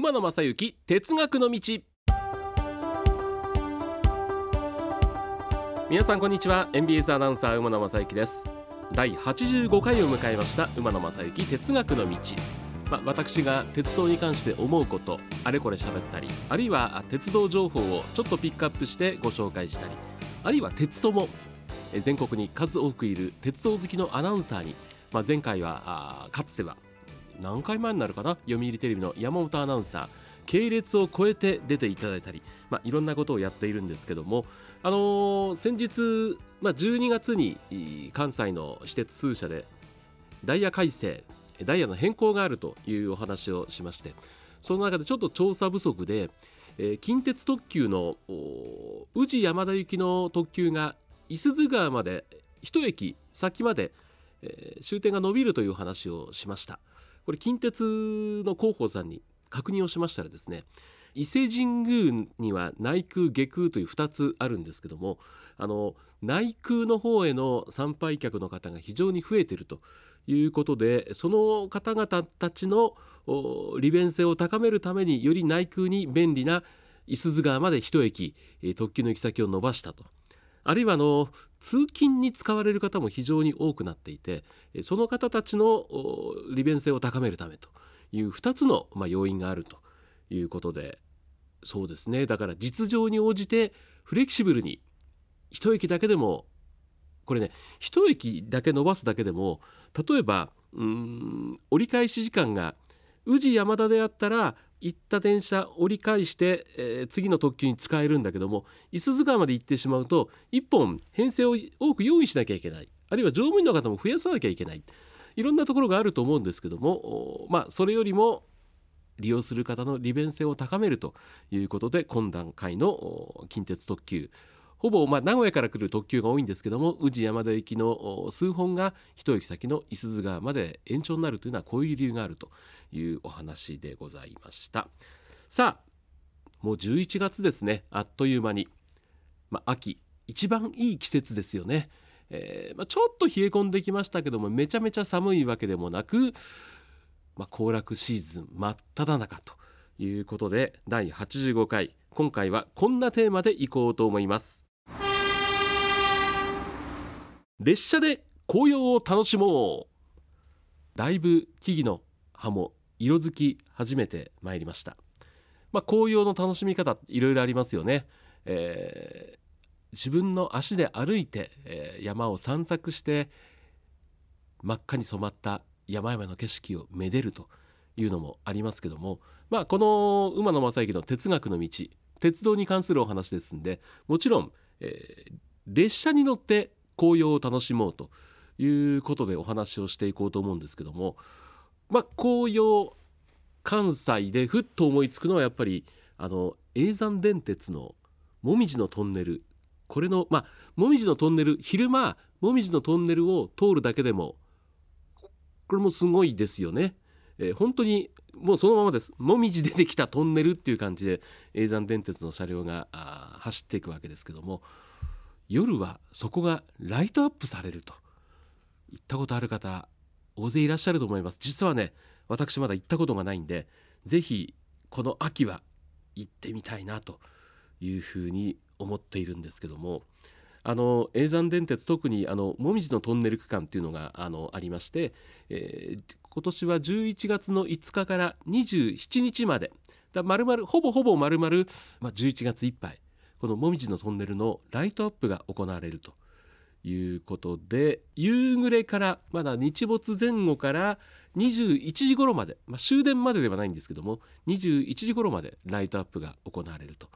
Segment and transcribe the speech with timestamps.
[0.00, 1.60] 馬野正幸哲学の道。
[5.90, 6.70] 皆さんこんにちは。
[6.72, 8.44] NBS アナウンサー馬野正幸です。
[8.92, 12.16] 第85回を迎えました馬野正幸哲学の道。
[12.90, 19.92] まあ、私が鉄道に関して思うことあれこれ喋ったりあるいは鉄道情報をちょっとピックアップしてご紹介したり
[20.42, 21.28] あるいは鉄道も
[21.94, 24.74] 全国に数多くいる鉄道好きのアナウンサーに、
[25.12, 26.78] まあ、前回はかつては
[27.40, 28.36] 何回前になるかな？
[28.48, 30.08] 読売テレビの山本アナウンサー。
[30.46, 34.46] 系列を超えて出ていただいたり、まあ、いろんなことをやっているんですけども、
[34.82, 37.56] あのー、先日、まあ、12月に
[38.12, 39.64] 関西の私鉄数社で
[40.44, 41.22] ダイヤ改正
[41.64, 44.14] ダイヤの変更があるというお話をしまして。
[44.60, 46.30] その中でちょっと調査不足で、
[46.78, 48.16] えー、近鉄特急の
[49.14, 50.96] 宇治山田行きの特急が
[51.28, 52.24] 五十鈴川まで
[52.60, 53.92] 一駅先まで、
[54.42, 56.80] えー、終点が延びるという話をしました。
[57.24, 57.82] これ近鉄
[58.44, 60.64] の広報さんに確認をしましたらですね
[61.14, 65.18] 伊勢神宮には内宮下宮という2つあるんですけども
[65.58, 69.80] あの内宮の方への参拝客の方が非常に増えていると
[70.26, 72.94] いうことでその方々たちの
[73.80, 76.62] 利便性を高めるためにより内宮に便利な
[77.06, 78.34] 五十鈴川まで一駅
[78.76, 80.04] 特急の行き先を伸ばしたと。
[80.64, 84.44] あるいはあの通勤に使われる方も非常に多くなっていて
[84.82, 85.86] その方たちの
[86.54, 87.68] 利便性を高めるためと
[88.12, 89.78] いう2つの、ま、要因があると
[90.30, 90.98] いうことで
[91.62, 92.24] そうですね。
[92.24, 93.72] だから実情に応じて
[94.02, 94.80] フレキシブルに
[95.50, 96.46] 一駅だけでも
[97.26, 99.60] これね一駅だけ伸ばすだけでも
[100.08, 102.74] 例えばうん折り返し時間が
[103.26, 112.88] 宇治山田であったら行った電車折り返して、えー、次の特急に使えるんだけども五十鈴川まで行ってしまうと1本編成を多く用意しなきゃいけない。
[113.10, 114.82] あるいは乗務員の方も増やさなきゃいけない。
[115.36, 118.44] いろんなところがあると思うんですけどもまあそれよりも
[119.18, 121.14] 利用する方の利便性を高めると
[121.50, 124.30] いうことで今段階の近鉄特急
[124.80, 132.50] ほぼまあ名古屋から来る特急が多いんですけども宇治山田行きの数本が一駅先の五十鈴川まで延長になるというのはこういう理由があると
[132.90, 134.88] いうお話でございました。
[135.48, 135.90] さあ
[136.62, 137.84] もう11月ですね。
[137.90, 138.68] あっという間に、
[139.50, 141.90] まあ、秋一番いい季節ですよね、
[142.30, 146.32] えー、まあ、ちょっと冷え込んできましたけどもめちゃめちゃ寒いわけでもなく
[147.40, 149.54] まあ、行楽シーズン真っ只中と
[149.98, 154.69] いうことで第85回今回はこんなテーマでいこうと思います。
[157.60, 159.90] 列車で紅葉を楽しもう。
[160.96, 164.96] だいぶ木々の葉も色づき始めてまいりました。
[165.72, 168.06] まあ、紅葉の楽しみ方いろいろありますよね、
[168.44, 169.38] えー、
[169.92, 173.28] 自分の足で歩いて、えー、山を散策して
[174.62, 177.48] 真っ赤に染まった山々の景色をめでると
[177.96, 185.34] いうのもありますけども、まあ、この馬野正幸の哲学の道鉄道に関するお話ですんでもちろん、えー、
[185.66, 188.10] 列車に乗って紅葉を楽しもうと
[188.58, 191.16] いうことでお話をしていこうと思うんですけども、
[191.88, 192.94] まあ、紅葉
[193.62, 195.86] 関西でふっと思いつくのはやっぱり
[196.18, 197.94] あの叡山電鉄の
[198.42, 199.42] もみじのトンネル。
[199.86, 200.44] これのまあ
[200.76, 204.36] もみじのトンネル昼間もみじのトンネルを通るだけでも
[205.66, 206.94] これもすごいですよね、
[207.38, 209.12] えー、本当にもうそのままです。
[209.18, 211.20] もみじ出てきたトンネルっていう感じで
[211.54, 212.86] 叡山電鉄の車両が
[213.40, 214.62] 走っていくわけですけども
[215.50, 217.92] 夜はそこがライトアップされると。
[218.92, 219.88] 行ったことある方
[220.36, 221.38] 大勢いらっしゃると思います。
[221.40, 221.92] 実はね
[222.28, 223.66] 私まだ行ったことがないんで
[224.06, 224.54] 是非
[224.88, 225.60] この秋は
[226.14, 227.18] 行ってみたいなと
[227.80, 230.04] いうふうに思っているんですけども。
[230.62, 235.14] あの叡山電鉄特にあのもみじのトンネル区間っていうのがあのありまして、
[235.48, 239.72] えー、今年は11月の5日から27日まで。
[240.12, 241.64] だ丸々ほぼほぼ丸々、
[242.00, 242.98] まあ、11月いっぱい
[243.40, 246.12] このもみじのトンネルのライトアップが行われると
[246.84, 250.98] いうことで夕暮れからまだ日没前後から
[251.36, 257.08] 21時頃まで、まあ、終電までではないんですけども21時頃までライトアップが行われると。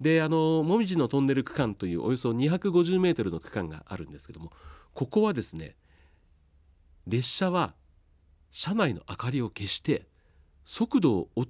[0.00, 4.50] であのもみじのトンネル区間というおよそ250メートルの区間があるんですけども
[4.94, 5.76] ここはですね
[7.06, 7.74] 列車は
[8.50, 10.06] 車内の明かりを消して
[10.64, 11.46] 速度を落